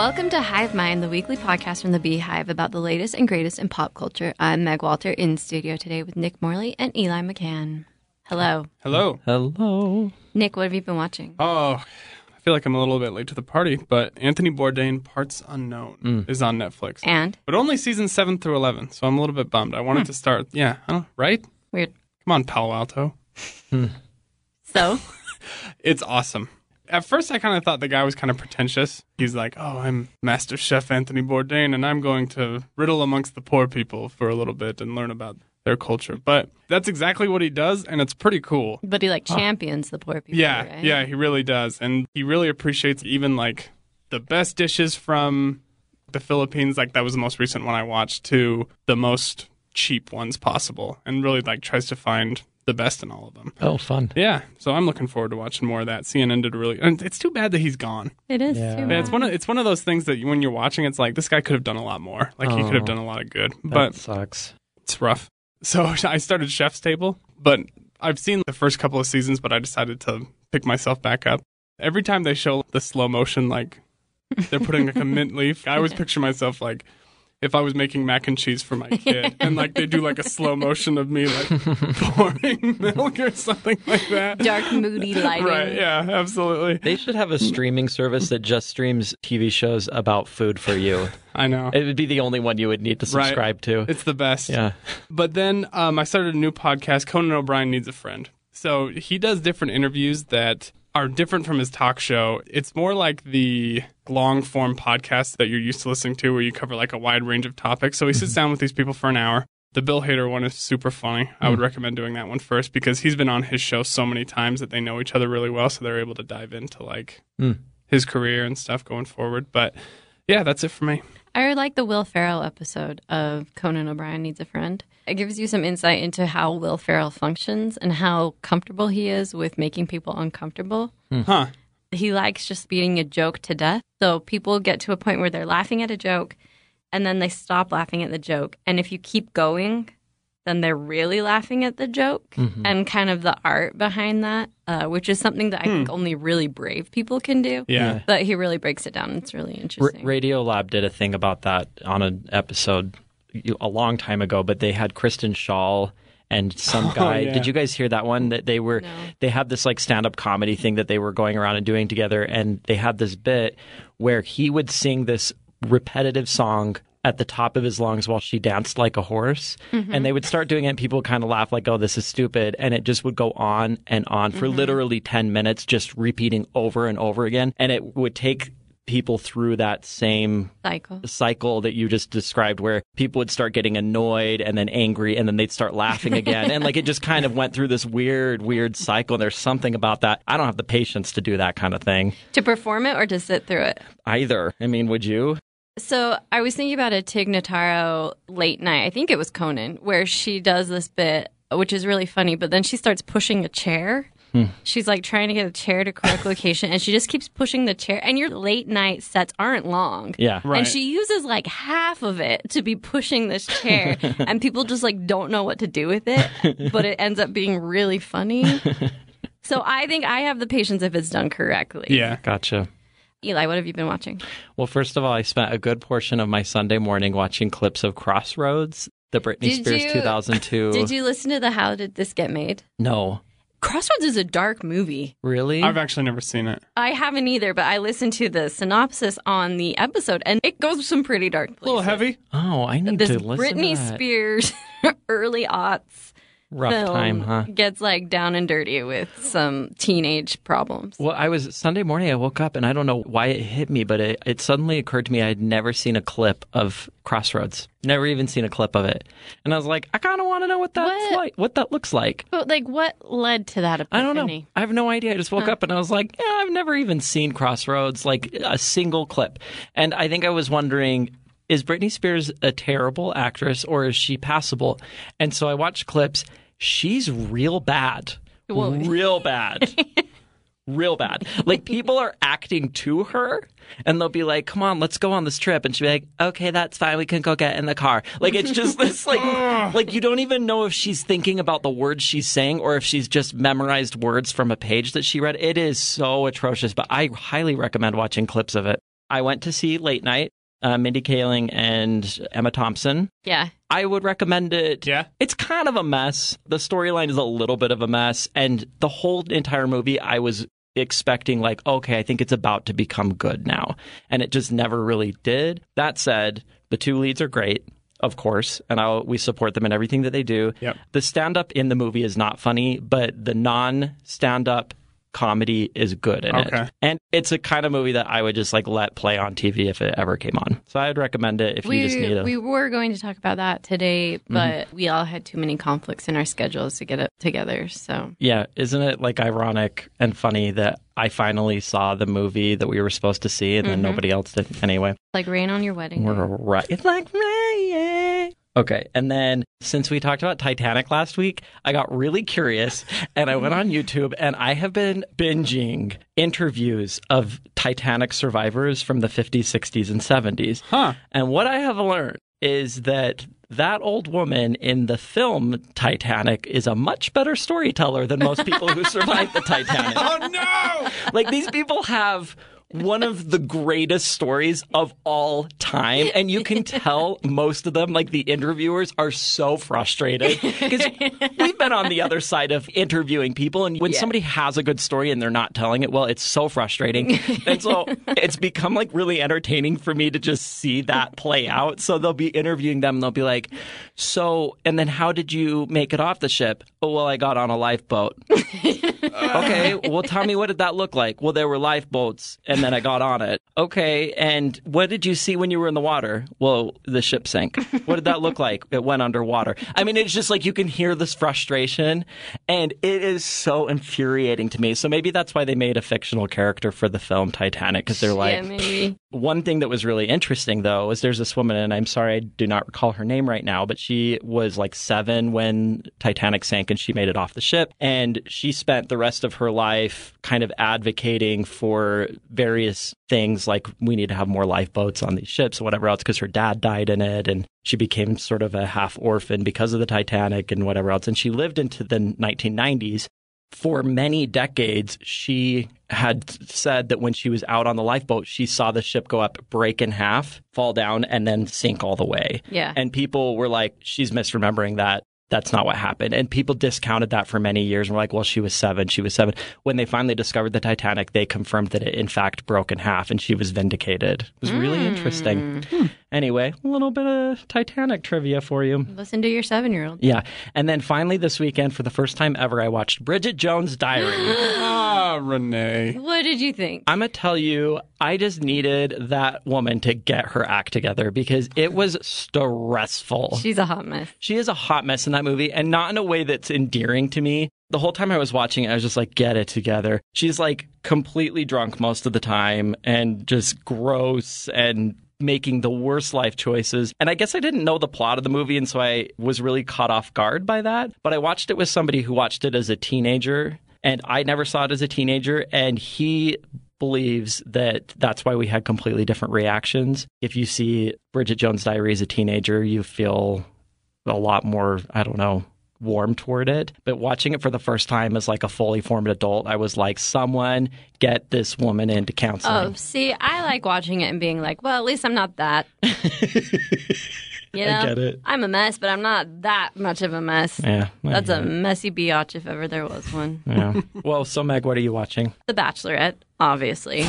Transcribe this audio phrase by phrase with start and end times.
[0.00, 3.58] Welcome to Hive Mind, the weekly podcast from the Beehive about the latest and greatest
[3.58, 4.32] in pop culture.
[4.40, 7.84] I'm Meg Walter in studio today with Nick Morley and Eli McCann.
[8.22, 8.64] Hello.
[8.78, 9.20] Hello.
[9.26, 10.10] Hello.
[10.32, 11.34] Nick, what have you been watching?
[11.38, 11.84] Oh,
[12.34, 15.42] I feel like I'm a little bit late to the party, but Anthony Bourdain, Parts
[15.46, 16.30] Unknown, mm.
[16.30, 17.06] is on Netflix.
[17.06, 17.36] And?
[17.44, 19.74] But only season 7 through 11, so I'm a little bit bummed.
[19.74, 20.06] I wanted hmm.
[20.06, 21.44] to start, yeah, I right?
[21.72, 21.92] Weird.
[22.24, 23.12] Come on, Palo Alto.
[23.68, 23.88] Hmm.
[24.64, 24.98] So,
[25.80, 26.48] It's awesome.
[26.90, 29.02] At first, I kind of thought the guy was kind of pretentious.
[29.16, 33.40] He's like, oh, I'm Master Chef Anthony Bourdain, and I'm going to riddle amongst the
[33.40, 36.16] poor people for a little bit and learn about their culture.
[36.16, 38.80] But that's exactly what he does, and it's pretty cool.
[38.82, 40.38] but he like champions the poor people.
[40.38, 40.84] Yeah, right?
[40.84, 41.78] yeah, he really does.
[41.80, 43.70] And he really appreciates even like
[44.10, 45.60] the best dishes from
[46.10, 49.48] the Philippines, like that was the most recent one I watched, to the most
[49.80, 53.52] cheap ones possible and really like tries to find the best in all of them.
[53.60, 54.12] Oh, fun.
[54.14, 56.04] Yeah, so I'm looking forward to watching more of that.
[56.04, 58.12] CNN did a really and it's too bad that he's gone.
[58.28, 58.74] It is Yeah.
[58.76, 58.98] too Yeah, bad.
[59.00, 61.28] it's one of it's one of those things that when you're watching it's like this
[61.28, 62.30] guy could have done a lot more.
[62.38, 62.86] Like he could have Oh.
[62.86, 63.52] done a lot of good.
[63.64, 64.54] That But sucks.
[64.82, 65.28] it's rough.
[65.62, 67.60] So I started Chef's Table, but
[68.00, 71.40] I've seen the first couple of seasons, but I decided to pick myself back up.
[71.78, 73.80] Every time they show the slow motion, like
[74.50, 76.84] they're putting like a mint leaf, I always picture myself like
[77.42, 80.18] if I was making mac and cheese for my kid, and like they do like
[80.18, 81.48] a slow motion of me like
[81.96, 84.38] pouring milk or something like that.
[84.38, 85.44] Dark, moody lighting.
[85.46, 85.72] Right?
[85.74, 86.76] Yeah, absolutely.
[86.78, 91.08] They should have a streaming service that just streams TV shows about food for you.
[91.34, 91.70] I know.
[91.72, 93.26] It would be the only one you would need to Right.
[93.26, 93.86] subscribe to.
[93.88, 94.48] It's the best.
[94.48, 94.72] Yeah.
[95.08, 98.28] But then um, I started a new podcast, Conan O'Brien Needs a Friend.
[98.52, 102.40] So he does different interviews that are different from his talk show.
[102.46, 106.52] It's more like the long form podcast that you're used to listening to, where you
[106.52, 107.96] cover like a wide range of topics.
[107.98, 109.46] So he sits down with these people for an hour.
[109.72, 111.30] The Bill Hader one is super funny.
[111.40, 114.24] I would recommend doing that one first because he's been on his show so many
[114.24, 115.70] times that they know each other really well.
[115.70, 117.52] So they're able to dive into like Hmm.
[117.86, 119.52] his career and stuff going forward.
[119.52, 119.76] But
[120.26, 121.02] yeah, that's it for me.
[121.36, 124.82] I like the Will Ferrell episode of Conan O'Brien Needs a Friend.
[125.06, 129.34] It gives you some insight into how Will Ferrell functions and how comfortable he is
[129.34, 130.92] with making people uncomfortable.
[131.10, 131.22] Hmm.
[131.22, 131.46] Huh.
[131.90, 133.82] He likes just beating a joke to death.
[134.00, 136.36] So people get to a point where they're laughing at a joke
[136.92, 138.56] and then they stop laughing at the joke.
[138.66, 139.90] And if you keep going,
[140.46, 142.64] then they're really laughing at the joke mm-hmm.
[142.64, 145.94] and kind of the art behind that, uh, which is something that I think hmm.
[145.94, 147.64] only really brave people can do.
[147.68, 148.00] Yeah.
[148.06, 149.10] But he really breaks it down.
[149.12, 150.04] It's really R- interesting.
[150.04, 153.09] Radiolab did a thing about that on an episode you-
[153.60, 155.92] a long time ago, but they had Kristen Schaal
[156.30, 157.18] and some oh, guy.
[157.20, 157.32] yeah.
[157.32, 158.30] Did you guys hear that one?
[158.30, 158.88] That they were No.
[159.20, 161.88] they had this like stand up comedy thing that they were going around and doing
[161.88, 163.56] together, and they had this bit
[163.96, 165.32] where he would sing this
[165.68, 169.92] repetitive song at the top of his lungs while she danced like a horse mm-hmm.
[169.92, 172.04] and they would start doing it and people kind of laugh like oh this is
[172.04, 174.56] stupid and it just would go on and on for mm-hmm.
[174.56, 178.52] literally 10 minutes just repeating over and over again and it would take
[178.90, 181.00] people through that same Cycle.
[181.06, 185.28] cycle that you just described where people would start getting annoyed and then angry and
[185.28, 188.42] then they'd start laughing again and like it just kind of went through this weird
[188.42, 191.54] weird cycle and there's something about that i don't have the patience to do that
[191.54, 193.80] kind of thing To perform it or to sit through it?
[194.06, 195.38] either i mean would you
[195.78, 198.84] So I was thinking about a Tig Notaro late night.
[198.86, 202.34] I think it was Conan, where she does this bit, which is really funny.
[202.36, 204.10] But then she starts pushing a chair.
[204.32, 204.44] Hmm.
[204.62, 207.64] She's like trying to get a chair to correct location, and she just keeps pushing
[207.64, 208.00] the chair.
[208.02, 210.14] And your late night sets aren't long.
[210.18, 210.58] yeah Right.
[210.58, 214.82] And she uses like half of it to be pushing this chair, and people just
[214.82, 218.60] like don't know what to do with it, but it ends up being really funny.
[219.42, 221.86] So I think I have the patience if it's done correctly.
[221.88, 222.18] Yeah.
[222.22, 222.68] gotcha
[223.24, 224.20] Eli, what have you been watching?
[224.56, 227.82] Well, first of all, I spent a good portion of my Sunday morning watching clips
[227.82, 230.72] of Crossroads, the Britney Did Spears you- 2002.
[230.72, 232.62] Did you listen to the How Did This Get Made?
[232.78, 233.20] No.
[233.60, 235.16] Crossroads is a dark movie.
[235.22, 235.62] Really?
[235.62, 236.62] I've actually never seen it.
[236.76, 240.86] I haven't either, but I listened to the synopsis on the episode, and it goes
[240.86, 241.66] some pretty dark A places.
[241.66, 242.16] little heavy.
[242.32, 243.94] oh, I need This to listen Britney to that.
[243.94, 244.52] Spears,
[245.10, 246.09] early aughts
[246.52, 247.44] Rough film time, huh?
[247.54, 250.96] gets like down and dirty with some teenage problems.
[250.98, 252.10] Well, I was Sunday morning.
[252.10, 254.78] I woke up and I don't know why it hit me, but it, it suddenly
[254.78, 257.68] occurred to me I had never seen a clip of Crossroads.
[257.84, 259.04] Never even seen a clip of it,
[259.44, 261.16] and I was like, I kind of want to know what that's What?
[261.16, 262.24] like, what that looks like.
[262.30, 264.42] But like, what led to that I don't know.
[264.56, 265.14] I have no idea.
[265.14, 268.34] I just woke up and I was like, yeah, I've never even seen Crossroads, like
[268.44, 269.38] a single clip.
[269.74, 271.10] And I think I was wondering,
[271.48, 274.78] is Britney Spears a terrible actress or is she passable?
[275.18, 276.24] And so I watched clips.
[276.60, 278.14] She's real bad.
[278.48, 279.74] Well- real bad.
[280.66, 281.26] real bad.
[281.46, 283.42] Like people are acting to her
[283.86, 285.64] and they'll be like, come on, let's go on this trip.
[285.64, 286.98] And she'll be like, okay, that's fine.
[286.98, 288.02] We can go get in the car.
[288.20, 291.70] Like it's just this like, like you don't even know if she's thinking about the
[291.70, 295.36] words she's saying or if she's just memorized words from a page that she read.
[295.40, 298.80] It is so atrocious, but I highly recommend watching clips of it.
[299.08, 300.30] I went to see Late Night,
[300.62, 303.08] uh, Mindy Kaling and Emma Thompson.
[303.24, 303.48] Yeah.
[303.70, 304.86] I would recommend it.
[304.86, 305.06] Yeah?
[305.18, 306.36] It's kind of a mess.
[306.46, 308.28] The storyline is a little bit of a mess.
[308.34, 312.72] And the whole entire movie, I was expecting, like, okay, I think it's about to
[312.72, 313.76] become good now.
[314.08, 315.62] And it just never really did.
[315.76, 317.66] That said, the two leads are great.
[318.02, 320.54] Of course, and I'll, we support them in everything that they do.
[320.60, 320.78] Yep.
[320.92, 324.72] The stand up in the movie is not funny, but the non stand up
[325.12, 326.62] comedy is good in Okay.
[326.62, 326.70] it.
[326.82, 329.68] And it's a kind of movie that I would just like let play on TV
[329.68, 330.60] if it ever came on.
[330.66, 332.18] So I'd recommend it if you just need it.
[332.18, 334.34] a we were going to talk about that today, mm-hmm.
[334.34, 337.68] but we all had too many conflicts in our schedules to get it together.
[337.68, 342.68] So Yeah, isn't it like ironic and funny that I finally saw the movie that
[342.68, 343.82] we were supposed to see and then mm-hmm.
[343.82, 344.46] nobody else did?
[344.62, 346.04] Anyway, like rain on your wedding.
[346.04, 346.34] we're day.
[346.38, 346.66] right.
[346.68, 348.32] It's like rain.
[348.56, 353.30] Okay, and then since we talked about Titanic last week, I got really curious and
[353.30, 359.06] I went on YouTube and I have been binging interviews of Titanic survivors from the
[359.06, 360.62] 50s, 60s, and 70s.
[360.62, 360.94] Huh.
[361.12, 366.66] And what I have learned is that that old woman in the film Titanic is
[366.66, 369.96] a much better storyteller than most people who survived the Titanic.
[369.96, 370.88] Oh no!
[371.12, 372.36] Like these people have
[372.72, 376.08] one of the greatest stories of all time.
[376.14, 380.86] And you can tell most of them like the interviewers are so frustrated because
[381.38, 383.66] we've been on the other side of interviewing people.
[383.66, 386.48] And when somebody has a good story and they're not telling it well it's so
[386.48, 387.18] frustrating.
[387.46, 391.80] And so it's become like really entertaining for me to just see that play out.
[391.80, 393.50] So they'll be interviewing them and they'll be like
[393.96, 396.64] so and then how did you make it off the ship?
[396.82, 398.16] Oh well i got on a lifeboat.
[399.12, 401.22] Okay, well, tell me what did that look like?
[401.22, 403.40] Well, there were lifeboats, and then I got on it.
[403.56, 406.24] Okay, and what did you see when you were in the water?
[406.38, 407.56] Well, the ship sank.
[407.84, 408.64] What did that look like?
[408.70, 409.56] It went underwater.
[409.74, 412.04] I mean, it's just like you can hear this frustration,
[412.48, 414.74] and it is so infuriating to me.
[414.74, 418.14] So maybe that's why they made a fictional character for the film Titanic, because they're
[418.14, 418.96] like, yeah, maybe.
[419.10, 422.20] one thing that was really interesting, though, is there's this woman, and I'm sorry I
[422.20, 426.70] do not recall her name right now, but she was like seven when Titanic sank
[426.70, 427.72] and she made it off the ship.
[427.80, 433.66] And she spent the rest of her life kind of advocating for various things like
[433.80, 436.60] we need to have more lifeboats on these ships and whatever else because her dad
[436.60, 437.28] died in it.
[437.28, 441.08] And she became sort of a half orphan because of the Titanic and whatever else.
[441.08, 443.06] And she lived into the 1990s
[443.52, 448.46] for many decades, she had said that when she was out on the lifeboat, she
[448.46, 452.04] saw the ship go up, break in half, fall down, and then sink all the
[452.04, 452.42] way.
[452.48, 452.72] Yeah.
[452.76, 455.02] And people were like, she's misremembering that.
[455.30, 456.12] That's not what happened.
[456.12, 458.88] And people discounted that for many years and were like, well, she was seven.
[458.88, 459.34] She was seven.
[459.62, 463.10] When they finally discovered the Titanic, they confirmed that it, in fact, broke in half
[463.10, 464.22] and she was vindicated.
[464.22, 465.62] It was really interesting.
[465.62, 465.76] Hmm.
[465.76, 465.86] Hmm.
[466.12, 468.84] Anyway, a little bit of Titanic trivia for you.
[468.96, 470.00] Listen to your seven year old.
[470.02, 470.22] Yeah.
[470.54, 474.16] And then finally this weekend, for the first time ever, I watched Bridget Jones' Diary.
[475.02, 475.94] Ah, Renee.
[475.98, 476.84] What did you think?
[476.86, 481.10] I'm going to tell you, I just needed that woman to get her act together
[481.10, 483.38] because it was stressful.
[483.40, 484.08] She's a hot mess.
[484.18, 487.08] She is a hot mess in that movie and not in a way that's endearing
[487.10, 487.48] to me.
[487.70, 490.00] The whole time I was watching it, I was just like, get it together.
[490.12, 496.14] She's like completely drunk most of the time and just gross and making the worst
[496.14, 496.92] life choices.
[496.98, 499.40] And I guess I didn't know the plot of the movie, and so I was
[499.40, 500.92] really caught off guard by that.
[501.02, 504.44] But I watched it with somebody who watched it as a teenager, and I never
[504.44, 506.38] saw it as a teenager, and he
[506.78, 510.06] believes that that's why we had completely different reactions.
[510.22, 513.44] If you see Bridget Jones' Diary as a teenager, you feel
[514.06, 515.44] a lot more, I don't know,
[515.80, 516.72] warm toward it.
[516.84, 519.76] But watching it for the first time as like a fully formed adult, I was
[519.76, 522.54] like, someone get this woman into counseling.
[522.54, 525.66] Oh, see, I like watching it and being like, well, at least I'm not that.
[527.52, 528.20] You know, I get it.
[528.24, 530.60] I'm a mess, but I'm not that much of a mess.
[530.62, 530.88] Yeah.
[531.04, 531.46] I That's a it.
[531.46, 533.42] messy biatch if ever there was one.
[533.44, 533.80] Yeah.
[534.04, 535.34] well, so Meg, what are you watching?
[535.46, 537.04] The Bachelorette, obviously.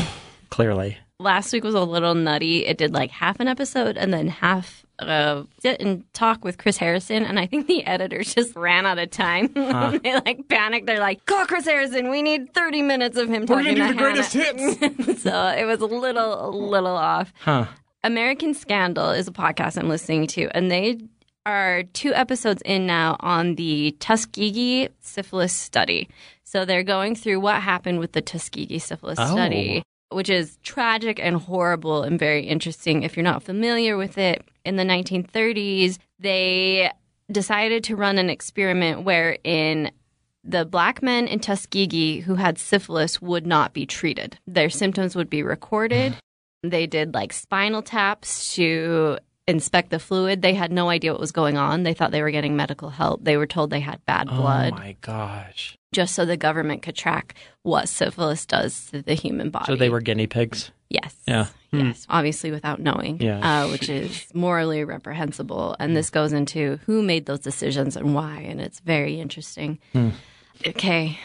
[0.50, 0.98] Clearly.
[1.20, 2.66] Last week was a little nutty.
[2.66, 6.78] It did like half an episode and then half uh, sit and talk with Chris
[6.78, 9.48] Harrison, and I think the editors just ran out of time.
[9.54, 10.86] they like panicked.
[10.88, 12.10] They're like, "Call Chris Harrison.
[12.10, 15.22] We need thirty minutes of him We're talking to the greatest hits.
[15.24, 17.34] so it was a little, a little off.
[17.42, 17.66] Huh.
[18.04, 21.00] American Scandal is a podcast I'm listening to, and they
[21.46, 26.08] are two episodes in now on the Tuskegee syphilis study.
[26.44, 29.32] So they're going through what happened with the Tuskegee syphilis Oh.
[29.32, 33.04] study, which is tragic and horrible and very interesting.
[33.04, 36.92] If you're not familiar with it, in the 1930s, they
[37.32, 39.92] decided to run an experiment wherein
[40.44, 44.38] the black men in Tuskegee who had syphilis would not be treated.
[44.48, 46.16] Their symptoms would be recorded.
[46.64, 50.44] They did like spinal taps to inspect the fluid.
[50.44, 51.82] They had no idea what was going on.
[51.82, 53.24] They thought they were getting medical help.
[53.24, 55.76] They were told they had bad oh blood Oh my gosh.
[55.92, 59.66] just so the government could track what syphilis does to the human body.
[59.66, 60.70] So they were guinea pigs.
[60.92, 61.16] Yes.
[61.26, 61.48] Yeah.
[61.72, 62.06] Yes.
[62.10, 63.64] Obviously, without knowing, Yeah.
[63.64, 65.76] uh, which is morally reprehensible.
[65.80, 68.40] And this goes into who made those decisions and why.
[68.42, 69.80] And it's very interesting.
[70.68, 71.18] Okay.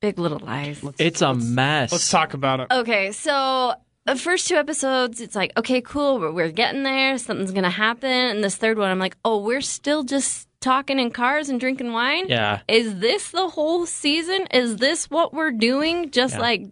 [0.00, 0.84] Big Little Lies.
[0.98, 1.92] It's a mess.
[1.92, 2.66] Let's talk about it.
[2.70, 3.12] Okay.
[3.12, 6.18] So the first two episodes, it's like, okay, cool.
[6.20, 7.16] We're, we're getting there.
[7.16, 8.10] Something's going to happen.
[8.10, 11.92] And this third one, I'm like, oh, we're still just talking in cars and drinking
[11.92, 12.26] wine?
[12.28, 12.60] yeah.
[12.68, 14.46] Is this the whole season?
[14.52, 16.10] Is this what we're doing?
[16.10, 16.40] Just Yeah.
[16.40, 16.66] like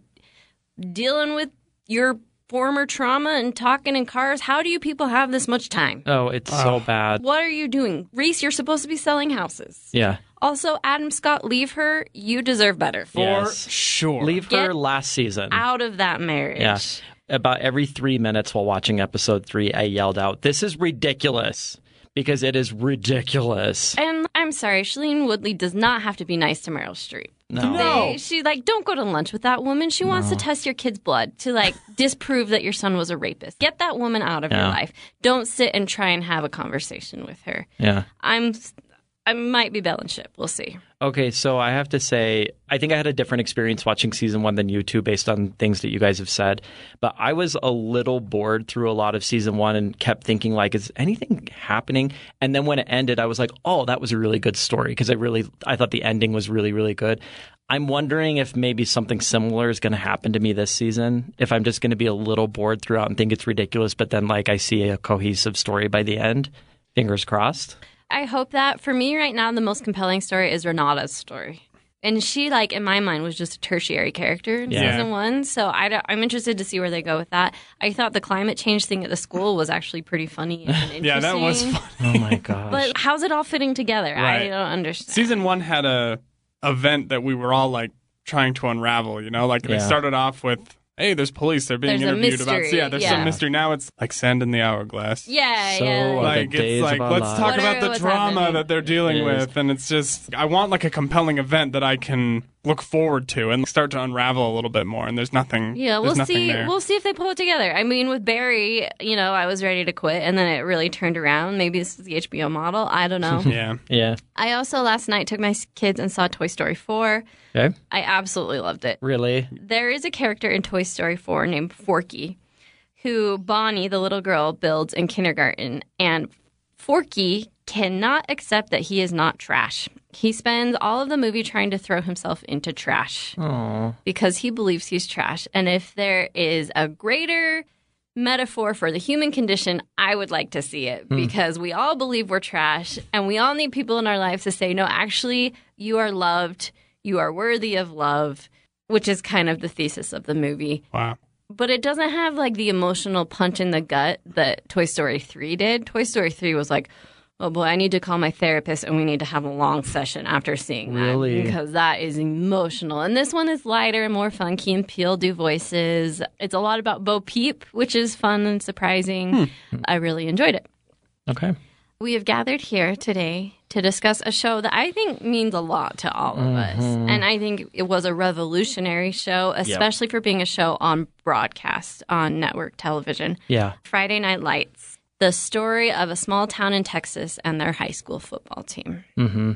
[0.93, 1.51] dealing with
[1.87, 2.19] your
[2.55, 4.41] former trauma and talking in cars?
[4.41, 6.05] How do you people have this much time?
[6.07, 7.21] Oh, it's so bad.
[7.21, 8.09] What are you doing?
[8.13, 9.89] Reese, you're supposed to be selling houses.
[9.93, 10.19] Yeah.
[10.41, 12.07] Also, Adam Scott, leave her.
[12.15, 13.07] You deserve better.
[13.07, 13.69] For Yes.
[13.69, 14.23] sure.
[14.23, 15.49] Leave Get her last season.
[15.51, 16.61] Out of that marriage.
[16.61, 16.79] Yeah.
[17.29, 21.77] About every three minutes while watching episode three, I yelled out, This is ridiculous.
[22.15, 23.97] Because it is ridiculous.
[23.99, 27.31] And I'm sorry, Shailene Woodley does not have to be nice to Meryl Streep.
[27.63, 28.13] No.
[28.13, 29.91] They, she like don't go to lunch with that woman.
[29.91, 33.17] She wants to test your kid's blood to like disprove that your son was a
[33.17, 33.59] rapist.
[33.59, 34.93] Get that woman out of your life.
[35.23, 37.67] Don't sit and try and have a conversation with her.
[37.79, 38.05] Yeah.
[38.21, 38.55] I'm
[39.27, 40.33] I might be bailing ship.
[40.37, 40.77] We'll see.
[41.01, 44.43] Okay, so I have to say, I think I had a different experience watching season
[44.43, 46.61] one than you two based on things that you guys have said.
[47.01, 50.53] But I was a little bored through a lot of season one and kept thinking,
[50.53, 52.13] like, is anything happening?
[52.43, 54.91] And then when it ended, I was like, oh, that was a really good story
[54.91, 57.21] because I really, I thought the ending was really, really good.
[57.71, 61.33] I'm wondering if maybe something similar is going to happen to me this season.
[61.39, 64.11] If I'm just going to be a little bored throughout and think it's ridiculous, but
[64.11, 66.51] then like I see a cohesive story by the end.
[66.95, 67.77] Fingers crossed.
[68.15, 71.63] I hope that for me right now the most compelling story is Renata's story.
[72.03, 74.93] And she, like in my mind, was just a tertiary character in Yeah.
[74.93, 75.43] season one.
[75.43, 77.55] So I I'm interested to see where they go with that.
[77.81, 81.05] I thought the climate change thing at the school was actually pretty funny and interesting.
[81.05, 81.83] yeah, that was fun.
[82.03, 82.71] Oh my gosh.
[82.71, 84.15] But how's it all fitting together?
[84.17, 85.15] I don't understand.
[85.15, 86.21] Season one had a
[86.63, 87.91] event that we were all like
[88.27, 89.23] trying to unravel.
[89.23, 90.61] You know, like they started off with,
[90.97, 91.67] "Hey, there's police.
[91.67, 93.11] They're being There's a interviewed about." mystery, Yeah, there's yeah.
[93.11, 93.51] some mystery.
[93.51, 95.27] Now it's like sand in the hourglass.
[95.29, 96.05] yeah, So, yeah.
[96.21, 97.39] Like the days it's like of our let's lives.
[97.39, 98.55] talk What about are- the what's drama happening?
[98.55, 99.47] that they're dealing It is.
[99.47, 103.29] with, and it's just I want like a compelling event that I can look forward
[103.29, 105.07] to and start to unravel a little bit more.
[105.07, 105.77] And there's nothing.
[105.77, 106.53] Yeah, we'll nothing see.
[106.53, 106.67] There.
[106.67, 107.75] We'll see if they pull it together.
[107.75, 110.91] I mean, with Barry, you know, I was ready to quit, and then it really
[110.91, 111.59] turned around.
[111.59, 112.89] Maybe this is the HBO model.
[112.91, 113.41] I don't know.
[113.47, 113.75] yeah.
[113.89, 114.17] yeah.
[114.37, 117.25] I also last night took my kids and saw Toy Story four.
[117.55, 117.75] Okay.
[117.93, 118.99] I absolutely loved it.
[119.01, 119.49] Really?
[119.53, 122.37] There is a character in Toy Story 4 named Forky,
[123.03, 125.85] who Bonnie, the little girl, builds in kindergarten.
[126.01, 126.29] And
[126.77, 129.89] Forky cannot accept that he is not trash.
[130.13, 133.95] He spends all of the movie trying to throw himself into trash Oh.
[134.05, 135.49] because he believes he's trash.
[135.55, 137.65] And if there is a greater
[138.17, 141.17] metaphor for the human condition, I would like to see it hmm.
[141.17, 144.53] because we all believe we're trash and we all need people in our lives to
[144.53, 146.71] say, no, actually, you are loved,
[147.03, 148.49] you are worthy of love,
[148.87, 150.85] which is kind of the thesis of the movie.
[150.93, 151.17] Wow.
[151.51, 155.57] But it doesn't have like the emotional punch in the gut that Toy Story 3
[155.57, 155.87] did.
[155.87, 156.89] Toy Story 3 was like,
[157.41, 159.83] oh boy, I need to call my therapist and we need to have a long
[159.83, 161.01] session after seeing that.
[161.01, 161.43] Really?
[161.43, 163.01] Because that is emotional.
[163.01, 166.23] And this one is lighter and more funky, and Peele do voices.
[166.41, 169.49] It's a lot about Bo Peep, which is fun and surprising.
[169.71, 169.77] Hmm.
[169.87, 170.67] I really enjoyed it.
[171.29, 171.55] Okay.
[172.01, 175.99] We have gathered here today to discuss a show that I think means a lot
[175.99, 176.83] to all of us.
[176.83, 177.09] Mm-hmm.
[177.09, 182.03] And I think it was a revolutionary show, especially for being a show on broadcast
[182.09, 183.39] on network television.
[183.49, 183.73] Yeah.
[183.85, 188.19] Friday Night Lights, the story of a small town in Texas and their high school
[188.19, 189.05] football team.
[189.19, 189.53] Mm-hmm.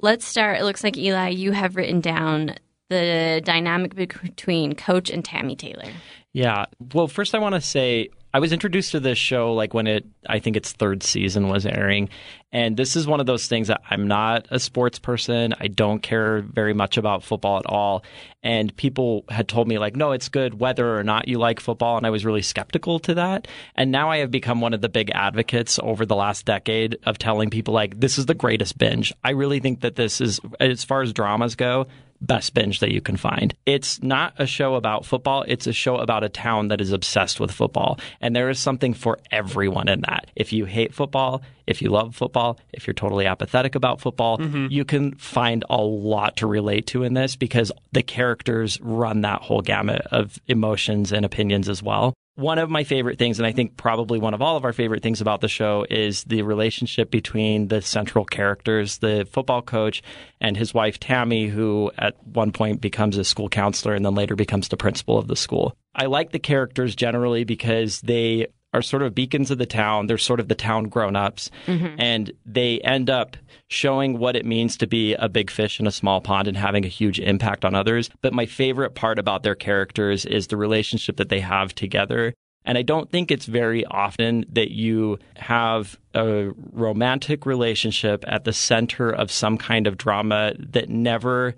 [0.00, 0.60] Let's start.
[0.60, 2.54] It looks like Eli, you have written down
[2.88, 5.90] the dynamic between Coach and Tami Taylor.
[6.32, 6.66] Yeah.
[6.94, 10.06] Well, first I want to say I was introduced to this show like when it,
[10.26, 12.10] I think its third season was airing.
[12.52, 15.54] And this is one of those things that I'm not a sports person.
[15.58, 18.04] I don't care very much about football at all.
[18.42, 21.96] And people had told me, like, no, it's good whether or not you like football.
[21.96, 23.48] And I was really skeptical to that.
[23.74, 27.18] And now I have become one of the big advocates over the last decade of
[27.18, 29.12] telling people, like, this is the greatest binge.
[29.24, 31.86] I really think that this is, as far as dramas go,
[32.20, 33.54] best binge that you can find.
[33.66, 37.40] It's not a show about football, it's a show about a town that is obsessed
[37.40, 37.98] with football.
[38.20, 40.30] And there is something for everyone in that.
[40.34, 44.66] If you hate football, if you love football, if you're totally apathetic about football, mm-hmm.
[44.70, 49.42] you can find a lot to relate to in this because the characters run that
[49.42, 53.50] whole gamut of emotions and opinions as well one of my favorite things, and I
[53.50, 57.10] think probably one of all of our favorite things about the show, is the relationship
[57.10, 60.02] between the central characters, the football coach
[60.40, 64.36] and his wife, Tami, who at one point becomes a school counselor and then later
[64.36, 65.76] becomes the principal of the school.
[65.96, 70.06] I like the characters generally because they are sort of beacons of the town.
[70.06, 71.50] They're sort of the town grown ups.
[71.66, 71.96] Mm-hmm.
[71.98, 73.36] And they end up
[73.68, 76.84] showing what it means to be a big fish in a small pond and having
[76.84, 78.10] a huge impact on others.
[78.20, 82.34] But my favorite part about their characters is the relationship that they have together.
[82.64, 88.52] And I don't think it's very often that you have a romantic relationship at the
[88.52, 91.54] center of some kind of drama that never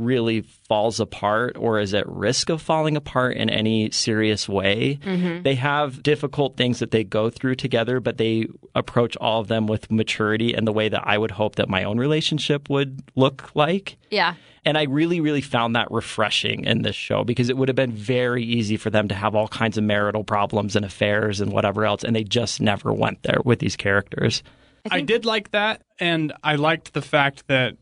[0.00, 4.98] really falls apart or is at risk of falling apart in any serious way.
[5.02, 5.42] Mm-hmm.
[5.42, 9.66] They have difficult things that they go through together, but they approach all of them
[9.66, 13.50] with maturity and the way that I would hope that my own relationship would look
[13.54, 13.96] like.
[14.10, 14.34] Yeah.
[14.64, 17.92] And I really, really found that refreshing in this show because it would have been
[17.92, 21.84] very easy for them to have all kinds of marital problems and affairs and whatever
[21.84, 22.04] else.
[22.04, 24.42] And they just never went there with these characters.
[24.90, 25.82] I, I did like that.
[25.98, 27.76] And I liked the fact that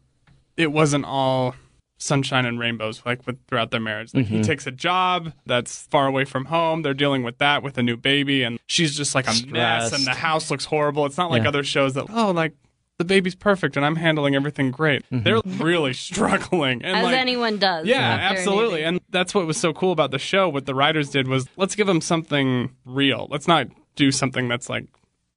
[0.56, 1.54] it wasn't all
[1.98, 4.14] sunshine and rainbows like with throughout their marriage.
[4.14, 4.36] Like mm-hmm.
[4.36, 6.82] he takes a job that's far away from home.
[6.82, 9.52] They're dealing with that with a new baby and she's just like a Stressed.
[9.52, 11.04] mess and the house looks horrible.
[11.06, 11.48] It's not like yeah.
[11.48, 12.54] other shows that oh like
[12.98, 15.08] the baby's perfect and I'm handling everything great.
[15.10, 15.22] Mm-hmm.
[15.22, 16.82] They're really struggling.
[16.82, 17.86] And As like, anyone does.
[17.86, 18.84] Yeah, absolutely.
[18.84, 20.48] And that's what was so cool about the show.
[20.48, 23.28] What the writers did was let's give them something real.
[23.30, 24.86] Let's not do something that's like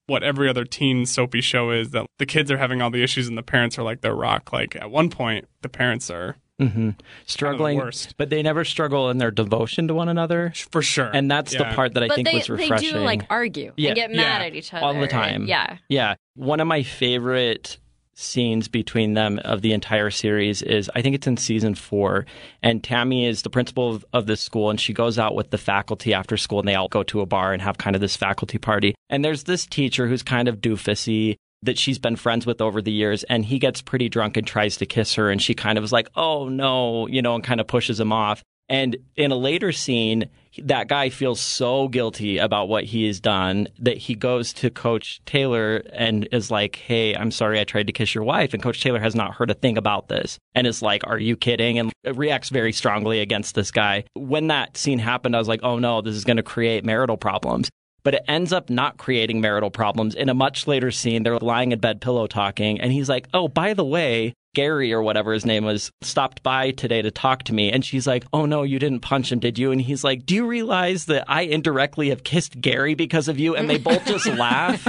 [0.08, 3.28] what every other teen soapy show is that the kids are having all the issues
[3.28, 4.52] and the parents are like their rock.
[4.52, 6.90] Like at one point, the parents are Mm-hmm.
[7.26, 10.54] Struggling, the but they never struggle in their devotion to one another.
[10.70, 11.70] For sure, and that's yeah.
[11.70, 12.94] the part that I but think they, was refreshing.
[12.94, 13.90] They do like argue yeah.
[13.90, 14.48] and get mad yeah.
[14.48, 15.48] at each other all the time.
[15.48, 16.16] Yeah, yeah.
[16.36, 17.78] One of my favorite
[18.14, 22.26] scenes between them of the entire series is I think it's in season four,
[22.62, 25.58] and Tami is the principal of, of this school, and she goes out with the
[25.58, 28.16] faculty after school, and they all go to a bar and have kind of this
[28.16, 28.96] faculty party.
[29.10, 32.92] And there's this teacher who's kind of doofusy that she's been friends with over the
[32.92, 35.84] years and he gets pretty drunk and tries to kiss her and she kind of
[35.84, 38.44] is like oh no you know and kind of pushes him off.
[38.70, 40.30] And in a later scene
[40.64, 45.22] that guy feels so guilty about what he has done that he goes to coach
[45.26, 48.82] taylor and is like hey i'm sorry i tried to kiss your wife and coach
[48.82, 51.80] taylor has not heard a thing about this and is like are you kidding?
[51.80, 54.04] and reacts very strongly against this guy.
[54.14, 57.18] When that scene happened i was like oh no this is going to create marital
[57.18, 57.70] problems
[58.04, 60.16] but it ends up not creating marital problems.
[60.16, 63.48] In a much later scene, they're lying in bed pillow talking, and he's like, Oh,
[63.48, 67.54] by the way, Gary or whatever his name was stopped by today to talk to
[67.54, 67.72] me.
[67.72, 69.72] And she's like, Oh no, you didn't punch him, did you?
[69.72, 73.56] And he's like, Do you realize that I indirectly have kissed Gary because of you?
[73.56, 74.86] And they both just laugh.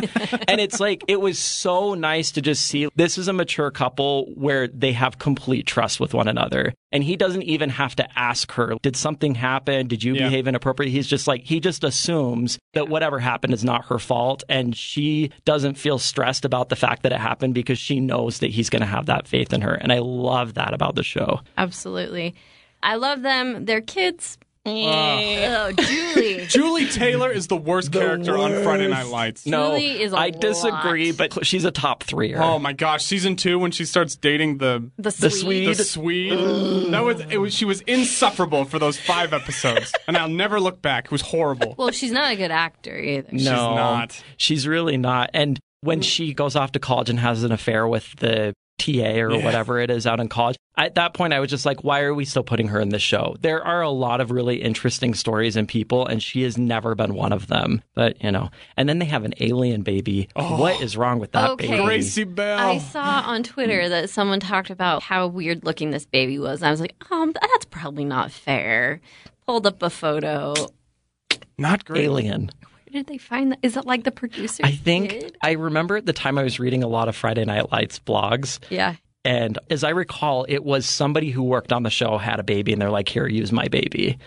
[0.48, 4.26] And it's like, it was so nice to just see this is a mature couple
[4.34, 6.74] where they have complete trust with one another.
[6.92, 9.88] And he doesn't even have to ask her, Did something happen?
[9.88, 10.24] Did you yeah.
[10.24, 10.92] behave inappropriately?
[10.92, 14.44] He's just like, he just assumes that whatever happened is not her fault.
[14.48, 18.50] And she doesn't feel stressed about the fact that it happened because she knows that
[18.50, 19.74] he's going to have that faith in her.
[19.74, 21.40] And I love that about the show.
[21.58, 22.34] Absolutely.
[22.82, 23.64] I love them.
[23.64, 24.38] They're kids.
[24.64, 26.46] Oh, Julie.
[26.48, 28.54] Julie Taylor is the worst the character worst.
[28.54, 29.44] on Friday Night Lights.
[29.44, 31.30] No, Julie is I disagree, lot.
[31.34, 32.34] but she's a top three.
[32.36, 36.92] Oh my gosh, season two when she starts dating the the Swede, the Swede.
[36.92, 37.38] that was it.
[37.38, 41.06] Was she was insufferable for those five episodes, and I'll never look back.
[41.06, 41.74] It was horrible.
[41.76, 43.30] Well, she's not a good actor either.
[43.32, 44.22] No, she's not.
[44.36, 45.30] She's really not.
[45.34, 49.32] And when she goes off to college and has an affair with the TA or
[49.32, 49.44] yeah.
[49.44, 50.56] whatever it is out in college.
[50.76, 53.02] At that point, I was just like, why are we still putting her in this
[53.02, 53.36] show?
[53.40, 57.14] There are a lot of really interesting stories and people, and she has never been
[57.14, 57.82] one of them.
[57.94, 60.28] But, you know, and then they have an alien baby.
[60.34, 60.58] Oh.
[60.58, 61.68] What is wrong with that okay.
[61.68, 61.84] baby?
[61.84, 62.58] Gracie Belle.
[62.58, 66.62] I saw on Twitter that someone talked about how weird looking this baby was.
[66.62, 69.00] And I was like, oh, that's probably not fair.
[69.46, 70.54] Pulled up a photo.
[71.58, 72.04] Not great.
[72.04, 72.50] Alien
[72.92, 73.58] did they find that?
[73.62, 74.64] Is it like the producer?
[74.64, 75.36] I think did?
[75.42, 78.58] I remember at the time I was reading a lot of Friday Night Lights blogs.
[78.70, 78.96] Yeah.
[79.24, 82.72] And as I recall, it was somebody who worked on the show had a baby,
[82.72, 84.18] and they're like, "Here, use my baby."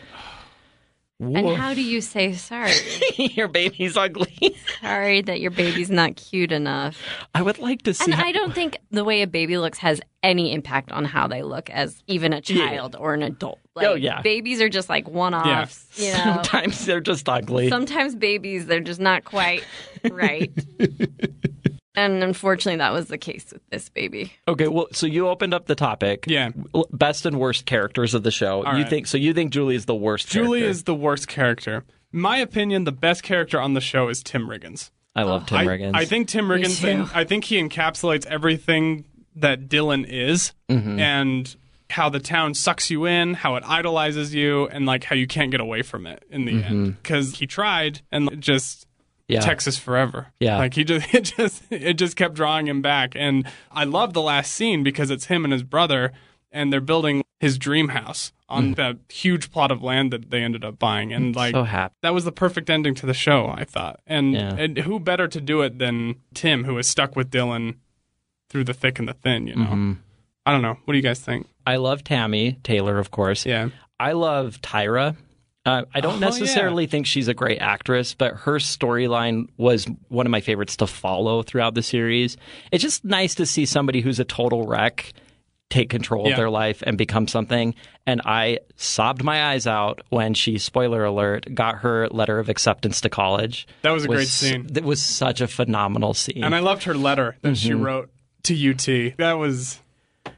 [1.18, 2.74] And how do you say sorry?
[3.16, 4.58] your baby's ugly.
[4.82, 6.98] sorry that your baby's not cute enough.
[7.34, 8.12] I would like to see.
[8.12, 11.42] And I don't think the way a baby looks has any impact on how they
[11.42, 12.68] look as even a Yeah.
[12.68, 13.60] child or an adult.
[13.64, 14.22] Oh, like, Oh, yeah.
[14.24, 15.88] Babies are just like one offs.
[15.96, 16.18] You know?
[16.18, 17.70] Sometimes they're just ugly.
[17.70, 19.64] Sometimes babies, they're just not quite
[20.12, 20.52] right.
[21.96, 24.34] And unfortunately, that was the case with this baby.
[24.48, 26.26] Okay, well, so you opened up the topic.
[26.28, 26.50] Yeah.
[26.92, 28.64] Best and worst characters of the show.
[28.66, 28.90] All you right.
[28.90, 29.18] think so?
[29.18, 30.28] You think Julie is the worst?
[30.28, 30.70] Julie character.
[30.72, 31.84] is the worst character.
[32.14, 34.92] In my opinion, the best character on the show is Tim Riggins.
[35.16, 35.92] I love Tim Riggins.
[35.96, 36.82] I think Tim Riggins.
[36.82, 37.10] too.
[37.14, 39.06] I think he encapsulates everything
[39.38, 41.00] that Dillon is, Mm-hmm.
[41.00, 41.56] and
[41.90, 45.52] how the town sucks you in, how it idolizes you, and like how you can't
[45.52, 46.98] get away from it in the end.
[47.02, 48.92] Because he tried, and just Mm-hmm.
[49.28, 49.40] Yeah.
[49.40, 50.28] Texas forever.
[50.40, 50.58] Yeah.
[50.58, 53.14] like he just it just it just kept drawing him back.
[53.16, 56.12] And I love the last scene because it's him and his brother,
[56.52, 60.64] and they're building his dream house on that huge plot of land that they ended
[60.64, 61.12] up buying.
[61.12, 61.66] And like Mm.
[61.88, 64.00] so that was the perfect ending to the show, I thought.
[64.06, 64.56] And, Yeah.
[64.56, 67.76] and who better to do it than Tim, who is stuck with Dillon
[68.50, 69.64] through the thick and the thin, you know?
[69.66, 69.94] Mm-hmm.
[70.46, 70.78] I don't know.
[70.86, 71.48] What do you guys think?
[71.66, 73.46] I love Tami Taylor, of course.
[73.48, 73.70] Yeah.
[74.00, 75.18] I love Tyra.
[75.66, 80.26] Uh, I don't Oh, necessarily think she's a great actress, but her storyline was one
[80.28, 82.38] of my favorites to follow throughout the series.
[82.72, 85.12] It's just nice to see somebody who's a total wreck
[85.72, 86.32] take control Yeah.
[86.34, 87.74] of their life and become something.
[88.06, 93.02] And I sobbed my eyes out when she, spoiler alert, got her letter of acceptance
[93.02, 93.68] to college.
[93.82, 94.68] That was a great scene.
[94.68, 96.44] That was such a phenomenal scene.
[96.44, 97.82] And I loved her letter that she Mm-hmm.
[97.82, 98.12] wrote
[98.44, 99.18] to UT.
[99.18, 99.80] That was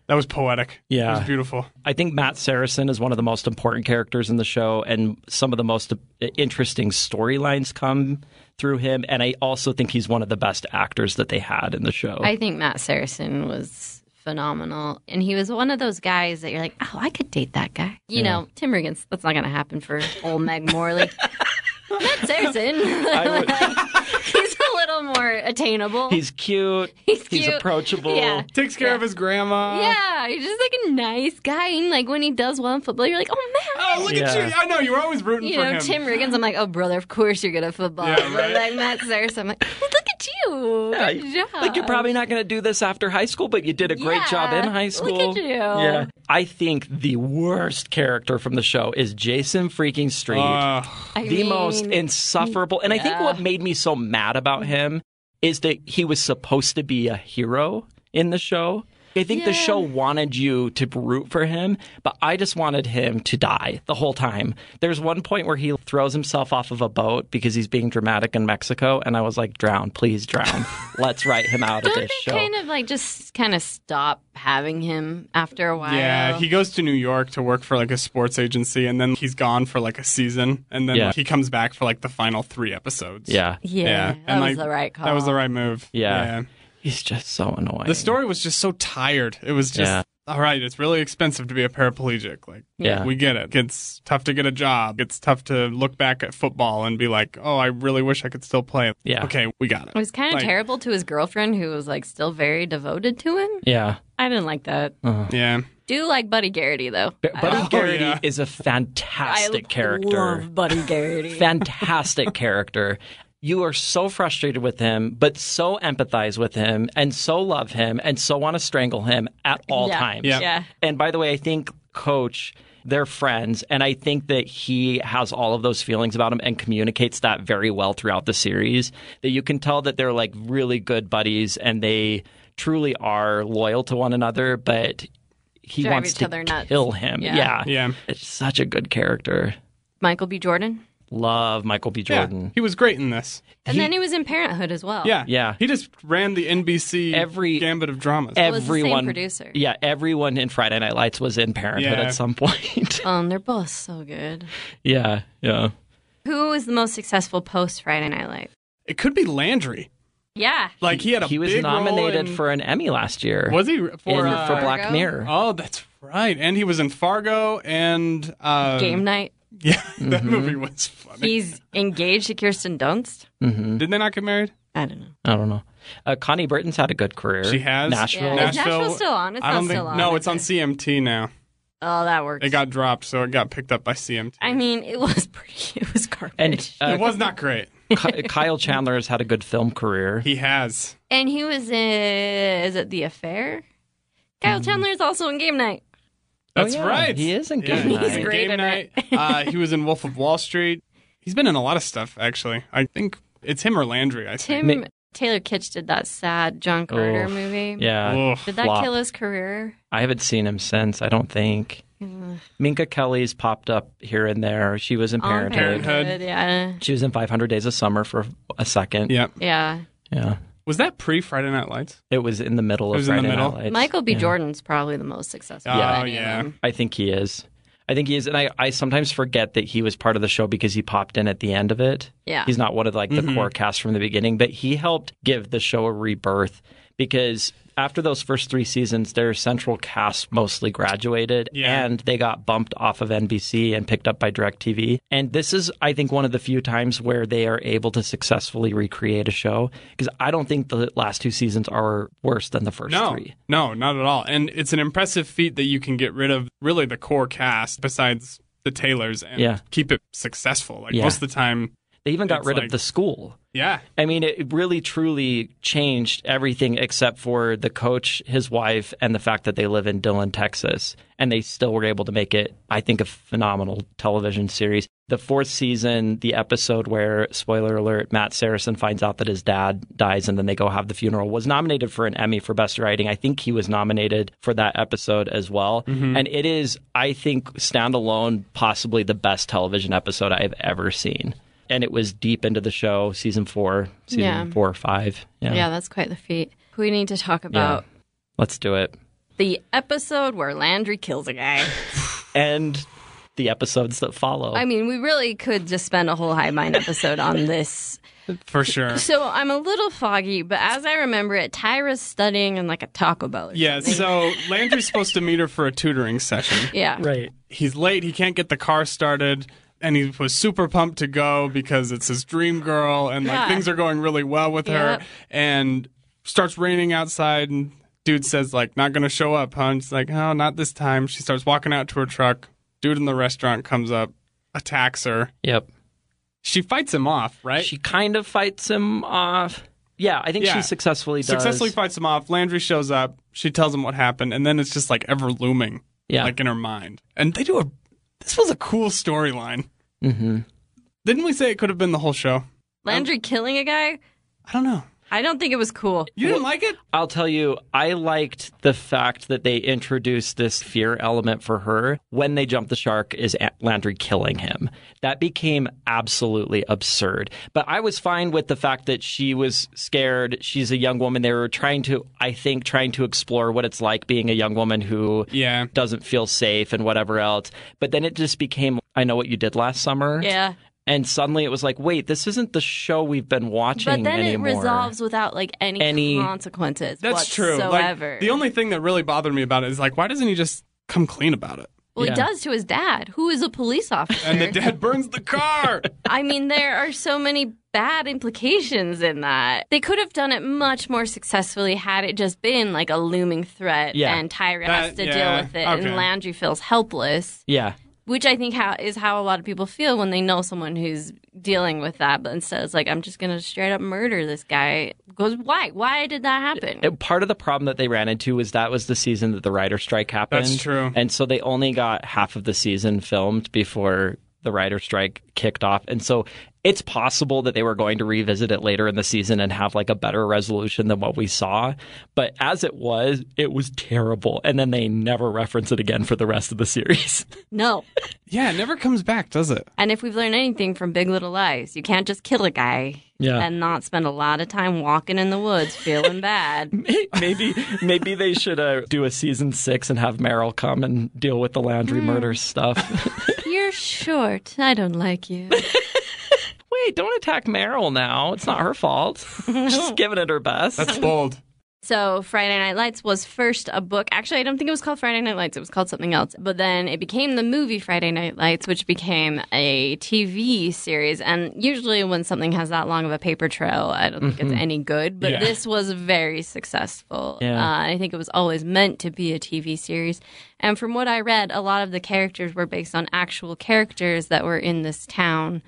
[0.08, 0.82] that was poetic.
[0.89, 0.97] Yeah.
[0.97, 1.17] It Yeah.
[1.19, 1.65] was beautiful.
[1.86, 5.17] I think Matt Saracen is one of the most important characters in the show, and
[5.28, 5.95] some of the most uh,
[6.38, 8.21] interesting storylines come
[8.58, 9.06] through him.
[9.08, 11.91] And I also think he's one of the best actors that they had in the
[11.91, 12.19] show.
[12.21, 15.02] I think Matt Saracen was phenomenal.
[15.08, 17.73] And he was one of those guys that you're like, oh, I could date that
[17.73, 18.00] guy.
[18.10, 21.10] You know, Tim Riggins, that's not going to happen for old Meg Morley.
[21.89, 22.76] Matt Saracen,
[24.23, 24.46] he's a
[24.97, 26.10] little more attainable.
[26.10, 26.93] he's cute.
[27.05, 27.55] He's He's cute.
[27.55, 28.15] approachable.
[28.15, 28.43] Yeah.
[28.53, 29.79] Takes care of his grandma.
[29.79, 31.67] Yeah, he's just like a nice guy.
[31.69, 33.86] And like when he does well in football, you're like, oh man.
[33.99, 34.53] Oh, look at you.
[34.55, 34.79] I know.
[34.79, 35.73] You were always rooting You for know, him.
[35.73, 38.07] You know, Tim Riggins, I'm like, oh, brother, of course you're good at football.
[38.07, 38.53] Yeah, right.
[38.53, 40.91] like Matt Saracen, I'm like, look at you.
[40.93, 41.49] Yeah, Good job.
[41.61, 43.95] Like you're probably not going to do this after high school, but you did a
[43.95, 45.31] great Yeah, job in high look school.
[45.31, 45.43] at you.
[45.47, 46.05] Yeah.
[46.29, 50.39] I think the worst character from the show is Jason freaking Street.
[50.39, 50.83] Uh,
[51.15, 52.81] the mean, most insufferable.
[52.81, 55.01] And I think what made me so mad about him
[55.41, 58.83] is that he was supposed to be a hero in the show.
[59.17, 63.19] I think the show wanted you to root for him, but I just wanted him
[63.21, 64.56] to die the whole time.
[64.80, 68.36] There's one point where he throws himself off of a boat because he's being dramatic
[68.36, 70.65] in Mexico, and I was like, drown, please drown.
[70.97, 72.38] Let's write him out of Don't this they show.
[72.38, 75.93] kind of like just kind of stop having him after a while?
[75.93, 79.15] yeah, he goes to New York to work for like a sports agency, and then
[79.15, 81.08] he's gone for like a season, and then Yeah.
[81.08, 83.30] like, he comes back for like the final three episodes.
[83.30, 83.58] yeah.
[83.62, 85.06] yeah, that and, was like, the right call.
[85.06, 85.89] That was the right move.
[85.91, 86.43] Yeah.
[86.81, 87.87] He's just so annoying.
[87.87, 89.37] The story was just so tired.
[89.43, 90.03] It was just Yeah.
[90.27, 90.61] all right.
[90.61, 92.47] It's really expensive to be a paraplegic.
[92.47, 93.03] Like, Yeah.
[93.03, 93.55] we get it.
[93.55, 95.01] It's tough to get a job.
[95.01, 98.29] It's tough to look back at football and be like, oh, I really wish I
[98.29, 98.93] could still play.
[99.03, 99.23] Yeah.
[99.25, 99.93] Okay, we got it.
[99.95, 103.19] It was kind of Like- terrible to his girlfriend, who was like still very devoted
[103.19, 103.49] to him.
[103.63, 103.95] Yeah.
[104.19, 104.95] I didn't like that.
[105.03, 105.25] Uh-huh.
[105.31, 105.61] Yeah.
[105.87, 107.13] Do like Buddy Garrity though.
[107.21, 108.19] But I Buddy love- oh, Garrity yeah.
[108.21, 110.17] is a fantastic character.
[110.41, 111.33] love Buddy Garrity.
[111.35, 112.97] fantastic character.
[113.41, 118.00] You are so frustrated with him, but so empathize with him and so love him
[118.04, 120.00] and so want to strangle him at all Yeah.
[120.00, 120.26] times.
[120.26, 120.39] Yeah.
[120.39, 120.63] Yeah.
[120.82, 125.32] And by the way, I think Coach, they're friends, and I think that he has
[125.32, 128.91] all of those feelings about him and communicates that very well throughout the series.
[129.21, 132.23] That you can tell that they're like really good buddies and they
[132.56, 135.06] truly are loyal to one another, but
[135.62, 136.69] he Drive wants to other nuts.
[136.69, 137.21] kill him.
[137.21, 137.36] Yeah.
[137.36, 137.63] yeah.
[137.67, 137.91] Yeah.
[138.08, 139.54] It's such a good character.
[140.02, 140.39] Michael B.
[140.39, 140.87] Jordan.
[141.09, 142.03] Love Michael B.
[142.03, 142.41] Jordan.
[142.45, 142.49] Yeah.
[142.55, 143.41] He was great in this.
[143.65, 145.03] And then he was in Parenthood as well.
[145.05, 145.23] Yeah.
[145.27, 145.55] Yeah.
[145.59, 148.35] He just ran the NBC Every- gambit of dramas.
[148.35, 149.51] was the same everyone producer.
[149.53, 152.03] Yeah, everyone in Friday Night Lights was in Parenthood Yeah.
[152.05, 152.99] at some point.
[153.05, 154.45] Um, they're both so good.
[154.83, 155.69] yeah, yeah.
[156.25, 158.53] Who was the most successful post Friday Night Lights?
[158.85, 159.89] it could be Landry.
[160.35, 160.69] Yeah.
[160.81, 163.49] Like he had a He was big role nominated in- for an Emmy last year.
[163.51, 165.25] Was he for in, uh, for Black Mirror?
[165.27, 166.37] Oh, that's right.
[166.39, 169.31] And he was in Fargo and uh, Game night.
[169.63, 170.29] Yeah, that Mm-hmm.
[170.29, 171.27] movie was funny.
[171.27, 173.25] He's engaged to Kirsten Dunst.
[173.43, 173.77] Mm-hmm.
[173.77, 174.51] Did they not get married?
[174.75, 175.07] I don't know.
[175.25, 175.63] I don't know.
[176.05, 177.43] Uh, Connie Britton's had a good career.
[177.45, 177.89] She has.
[177.91, 178.35] Nashville.
[178.35, 178.49] Yeah.
[178.49, 179.35] Is Nashville still on?
[179.35, 179.89] It's I not don't still think.
[179.91, 180.37] on, No, it's on?
[180.37, 181.29] CMT now.
[181.81, 182.45] Oh, that works.
[182.45, 184.33] It got dropped, so it got picked up by CMT.
[184.41, 185.53] I mean, it was pretty.
[185.81, 186.35] It was garbage.
[186.39, 187.69] And uh, it was not great.
[188.27, 190.19] Kyle Chandler has had a good film career.
[190.19, 190.95] He has.
[191.09, 192.63] And he was in.
[192.65, 193.63] Is it The Affair?
[194.41, 195.81] Kyle Chandler is also in Game Night.
[196.63, 196.87] That's Oh, yeah.
[196.87, 197.17] right.
[197.17, 198.17] He is in Yeah, Game he's Night.
[198.17, 198.91] in great Game Night.
[199.11, 200.83] uh, he was in Wolf of Wall Street.
[201.21, 202.63] He's been in a lot of stuff, actually.
[202.71, 204.67] I think it's him or Landry, I think.
[204.67, 207.31] Tim Taylor Kitsch did that sad John Carter Oof.
[207.31, 207.77] movie.
[207.79, 208.33] Yeah.
[208.33, 208.39] Ugh.
[208.45, 208.83] Did that Flop.
[208.83, 209.75] kill his career?
[209.91, 211.83] I haven't seen him since, I don't think.
[212.59, 214.77] Minka Kelly's popped up here and there.
[214.77, 215.83] She was in Parenthood.
[215.83, 216.21] Parenthood.
[216.21, 216.73] Yeah.
[216.81, 218.25] She was in 500 Days of Summer for
[218.59, 219.09] a second.
[219.09, 219.27] Yeah.
[219.39, 219.79] Yeah.
[220.11, 220.37] Yeah.
[220.67, 222.01] Was that pre Friday Night Lights?
[222.12, 223.53] It was in the middle of was the Friday middle?
[223.53, 223.73] Night Lights.
[223.73, 224.12] Michael B.
[224.12, 224.19] Yeah.
[224.19, 225.71] Jordan's probably the most successful.
[225.71, 226.43] Oh, of any of yeah.
[226.62, 227.45] I think he is.
[227.89, 228.27] I think he is.
[228.27, 231.17] And I, I sometimes forget that he was part of the show because he popped
[231.17, 232.12] in at the end of it.
[232.25, 232.43] Yeah.
[232.45, 233.36] He's not one of like the mm-hmm.
[233.36, 236.62] core cast from the beginning, but he helped give the show a rebirth
[236.97, 241.85] because after those first three seasons, their central cast mostly graduated Yeah.
[241.85, 244.97] and they got bumped off of NBC and picked up by DirecTV.
[245.11, 248.03] And this is, I think, one of the few times where they are able to
[248.03, 252.63] successfully recreate a show because I don't think the last two seasons are worse than
[252.63, 253.35] the first No, three.
[253.47, 254.23] no, not at all.
[254.27, 257.79] And it's an impressive feat that you can get rid of really the core cast
[257.81, 259.59] besides the Taylors and Yeah.
[259.71, 260.81] keep it successful.
[260.81, 261.03] Like Yeah.
[261.03, 261.71] most of the time,
[262.05, 263.38] They even got It's rid like- of the school.
[263.53, 263.79] yeah.
[263.97, 269.19] I mean, it really truly changed everything except for the coach, his wife, and the
[269.19, 270.95] fact that they live in Dillon, Texas.
[271.19, 274.88] And they still were able to make it, I think, a phenomenal television series.
[275.10, 279.86] The fourth season, the episode where, spoiler alert, Matt Saracen finds out that his dad
[279.95, 282.77] dies and then they go have the funeral, was nominated for an Emmy for Best
[282.77, 283.07] Writing.
[283.07, 285.83] I think he was nominated for that episode as well.
[285.83, 286.17] Mm-hmm.
[286.17, 291.33] And it is, I think, standalone, possibly the best television episode I've ever seen
[291.69, 294.45] and it was deep into the show, season four, season Yeah.
[294.51, 295.25] four or five.
[295.41, 295.53] Yeah.
[295.53, 296.51] Yeah, that's quite the feat.
[296.77, 297.86] We need to talk about
[298.38, 298.93] Let's do it.
[299.38, 301.65] the episode where Landry kills a guy.
[302.36, 302.86] And
[303.36, 304.53] the episodes that follow.
[304.53, 307.97] I mean, we really could just spend a whole Hive Mind episode on this.
[308.45, 308.97] For sure.
[308.99, 312.88] So I'm a little foggy, but as I remember it, Tyra's studying in like a
[312.88, 313.49] Taco Bell.
[313.49, 313.93] Or Yeah, something.
[313.95, 316.69] so Landry's supposed to meet her for a tutoring session.
[316.73, 317.32] yeah, right.
[317.49, 319.47] He's late, he can't get the car started,
[319.81, 323.47] and he was super pumped to go because it's his dream girl and like Yeah.
[323.47, 325.87] things are going really well with her and
[326.23, 327.71] starts raining outside and
[328.03, 329.63] dude says like not gonna show up, huh?
[329.63, 331.07] And she's like, Oh, not this time.
[331.07, 332.47] She starts walking out to her truck.
[332.81, 334.11] Dude in the restaurant comes up,
[334.53, 335.31] attacks her.
[335.43, 335.69] Yep.
[336.41, 337.65] She fights him off, right?
[337.65, 339.63] She kind of fights him off.
[339.97, 340.53] Yeah, I think Yeah.
[340.55, 341.27] she successfully does.
[341.27, 342.29] successfully fights him off.
[342.29, 343.19] Landry shows up.
[343.31, 346.23] She tells him what happened, and then it's just like ever looming, Yeah.
[346.23, 347.01] like in her mind.
[347.15, 347.65] And they do a.
[348.19, 349.67] This was a cool storyline.
[350.01, 350.39] hmm
[351.06, 352.43] Didn't we say it could have been the whole show?
[352.84, 353.99] Landry killing a guy.
[354.45, 354.84] I don't know.
[355.11, 356.07] I don't think it was cool.
[356.15, 356.75] You didn't like it?
[356.93, 361.99] I'll tell you, I liked the fact that they introduced this fear element for her
[362.09, 364.69] when they jumped the shark is Landry killing him.
[365.01, 367.29] That became absolutely absurd.
[367.53, 370.37] But I was fine with the fact that she was scared.
[370.41, 371.21] She's a young woman.
[371.21, 374.55] They were trying to, I think, trying to explore what it's like being a young
[374.55, 375.65] woman who Yeah.
[375.73, 377.51] doesn't feel safe and whatever else.
[377.79, 380.21] But then it just became, I know what you did last summer.
[380.23, 380.53] Yeah,
[380.88, 384.19] And suddenly it was like, wait, this isn't the show we've been watching but then
[384.21, 384.47] anymore.
[384.47, 387.00] it resolves without like any, Any- consequences.
[387.00, 387.58] That's true.
[387.60, 388.12] Whatsoever.
[388.13, 390.34] Like the only thing that really bothered me about it is like, why doesn't he
[390.36, 391.67] just come clean about it?
[391.95, 392.13] well, Yeah.
[392.13, 394.28] he does to his dad, who is a police officer.
[394.28, 395.82] And the dad burns the car.
[396.08, 399.65] I mean, there are so many bad implications in that.
[399.71, 403.43] They could have done it much more successfully had it just been like a looming
[403.43, 404.15] threat Yeah.
[404.15, 405.88] and Tyra That- has to yeah, deal with it okay.
[405.88, 407.73] and Landry feels helpless, Yeah.
[408.07, 410.75] Which I think how, is how a lot of people feel when they know someone
[410.75, 412.23] who's dealing with that.
[412.23, 414.93] But instead, it's like, I'm just going to straight up murder this guy.
[415.13, 415.71] Goes, why?
[415.71, 416.79] Why did that happen?
[416.81, 419.43] It- part of the problem that they ran into was that was the season that
[419.43, 420.45] the writer strike happened.
[420.45, 420.91] That's true.
[420.95, 425.63] And so they only got half of the season filmed before the writer strike kicked
[425.65, 425.83] off.
[425.89, 426.25] And so
[426.67, 429.73] it's possible that they were going to revisit it later in the season and have
[429.73, 431.73] like a better resolution than what we saw.
[432.13, 434.41] But as it was, it was terrible.
[434.43, 437.25] And then they never reference it again for the rest of the series.
[437.51, 437.86] no.
[438.27, 439.65] yeah, it never comes back, does it?
[439.77, 443.01] And if we've learned anything from Big Little Lies, you can't just kill a guy
[443.17, 443.39] Yeah.
[443.39, 446.73] and not spend a lot of time walking in the woods feeling bad.
[447.21, 451.39] maybe maybe they should uh, do a season six and have Meryl come and deal
[451.39, 452.77] with the Landry murder stuff.
[453.45, 454.56] You're short.
[454.60, 455.49] I don't like you.
[456.85, 458.33] Wait, don't attack Meryl now.
[458.33, 459.19] It's not her fault.
[459.45, 460.77] She's giving it her best.
[460.77, 461.39] That's bold.
[461.83, 464.09] So Friday Night Lights was first a book.
[464.11, 465.55] Actually, I don't think it was called Friday Night Lights.
[465.55, 466.35] It was called something else.
[466.37, 471.21] But then it became the movie Friday Night Lights, which became a TV series.
[471.21, 474.59] And usually, when something has that long of a paper trail, I don't think it's
[474.61, 475.19] any good.
[475.19, 475.39] But Yeah.
[475.39, 477.37] this was very successful.
[477.41, 477.63] Yeah.
[477.63, 480.19] Uh, I think it was always meant to be a TV series.
[480.59, 484.27] And from what I read, a lot of the characters were based on actual characters
[484.27, 485.61] that were in this town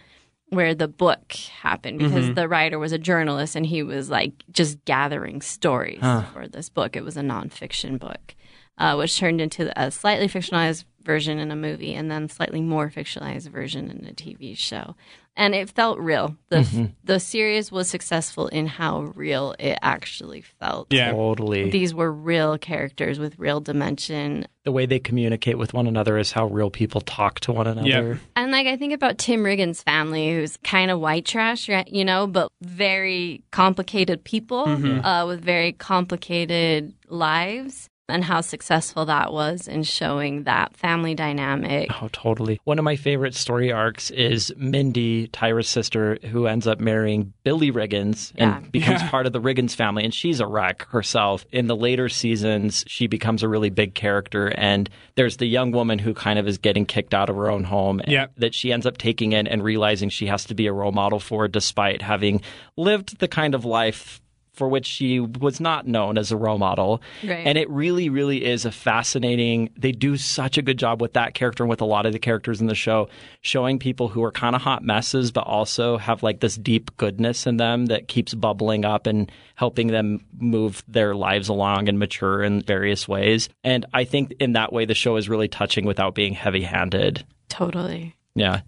[0.49, 4.83] where the book happened because the writer was a journalist and he was like just
[4.85, 5.99] gathering stories
[6.33, 6.95] for this book.
[6.95, 8.35] It was a nonfiction book.
[8.77, 12.89] uh, which turned into a slightly fictionalized version in a movie and then slightly more
[12.89, 14.95] fictionalized version in a TV show.
[15.39, 16.35] And it felt real.
[16.49, 16.85] The Mm-hmm.
[17.05, 20.91] the series was successful in how real it actually felt.
[20.91, 21.11] Yeah.
[21.13, 21.69] Totally.
[21.71, 24.45] These were real characters with real dimension.
[24.65, 27.87] the way they communicate with one another is how real people talk to one another.
[27.87, 28.15] Yeah.
[28.35, 31.69] And like I think about Tim Riggins' family, who's kind of white trash.
[31.87, 39.31] You know, but very complicated people uh, with very complicated lives, and how successful that
[39.33, 41.89] was in showing that family dynamic.
[42.01, 42.59] Oh, totally.
[42.63, 47.71] One of my favorite story arcs is Mindy, Tyra's sister, who ends up marrying Billy
[47.71, 48.57] Riggins Yeah.
[48.57, 50.03] and becomes part of the Riggins family.
[50.03, 51.45] And she's a wreck herself.
[51.51, 54.47] In the later seasons, she becomes a really big character.
[54.55, 57.63] And there's the young woman who kind of is getting kicked out of her own
[57.63, 58.27] home Yeah.
[58.37, 61.19] that she ends up taking in and realizing she has to be a role model
[61.19, 62.41] for, despite having
[62.77, 64.21] lived the kind of life
[64.59, 67.01] for which she was not known as a role model.
[67.23, 67.47] Right.
[67.47, 69.69] And it really, really is a fascinating.
[69.77, 72.19] They do such a good job with that character and with a lot of the
[72.19, 73.07] characters in the show,
[73.39, 77.47] showing people who are kind of hot messes, but also have like this deep goodness
[77.47, 82.43] in them that keeps bubbling up and helping them move their lives along and mature
[82.43, 83.47] in various ways.
[83.63, 87.25] And I think in that way, the show is really touching without being heavy handed.
[87.47, 88.13] Totally.
[88.35, 88.61] Yeah.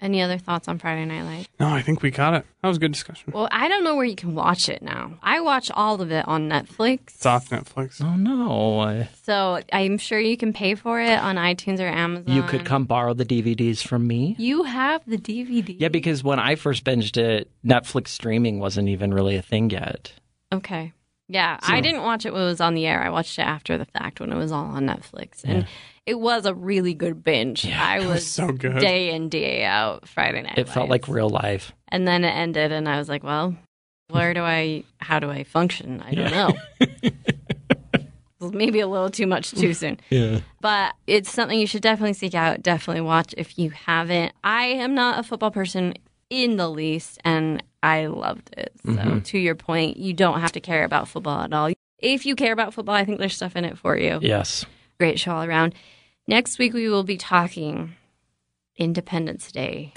[0.00, 1.48] Any other thoughts on Friday Night Lights?
[1.58, 2.46] No, I think we got it.
[2.62, 3.32] That was a good discussion.
[3.34, 5.18] Well, I don't know where you can watch it now.
[5.24, 7.00] I watch all of it on Netflix.
[7.16, 8.00] It's off Netflix.
[8.00, 8.78] Oh, no.
[8.80, 12.32] I- So I'm sure you can pay for it on iTunes or Amazon.
[12.32, 14.36] You could come borrow the DVDs from me.
[14.38, 15.74] You have the DVD.
[15.80, 20.12] Yeah, because when I first binged it, Netflix streaming wasn't even really a thing yet.
[20.52, 20.92] Okay.
[21.28, 23.02] Yeah, I didn't watch it when it was on the air.
[23.02, 25.66] I watched it after the fact when it was all on Netflix, and
[26.06, 27.66] it was a really good binge.
[27.66, 28.78] I was, so good.
[28.78, 30.56] day in day out Friday night.
[30.56, 31.72] It felt like real life.
[31.88, 33.54] and then it ended, and I was like, well,
[34.08, 34.84] where do I?
[35.00, 36.00] How do I function?
[36.00, 36.52] I don't know.
[38.40, 39.98] Maybe a little too much too soon.
[40.10, 40.40] Yeah.
[40.60, 42.62] but it's something you should definitely seek out.
[42.62, 44.32] Definitely watch if you haven't.
[44.44, 45.94] I am not a football person
[46.30, 48.72] in the least, and I loved it.
[48.84, 49.20] So, mm-hmm.
[49.20, 51.72] to your point, you don't have to care about football at all.
[51.98, 54.18] If you care about football, I think there's stuff in it for you.
[54.22, 54.64] Yes.
[54.98, 55.74] Great show all around.
[56.26, 57.94] Next week, we will be talking
[58.76, 59.92] Independence Day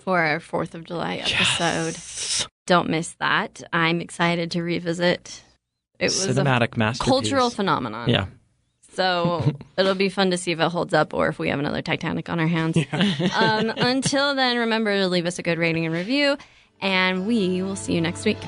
[0.00, 1.96] for our 4th of July episode.
[2.66, 3.62] Don't miss that.
[3.72, 5.42] I'm excited to revisit.
[5.98, 7.08] It was a Cinematic masterpiece.
[7.08, 8.08] cultural phenomenon.
[8.08, 8.26] Yeah.
[8.94, 9.44] So
[9.76, 12.28] it'll be fun to see if it holds up or if we have another Titanic
[12.28, 12.78] on our hands.
[13.36, 16.36] Um, until then, remember to leave us a good rating and review,
[16.80, 18.38] and we will see you next week.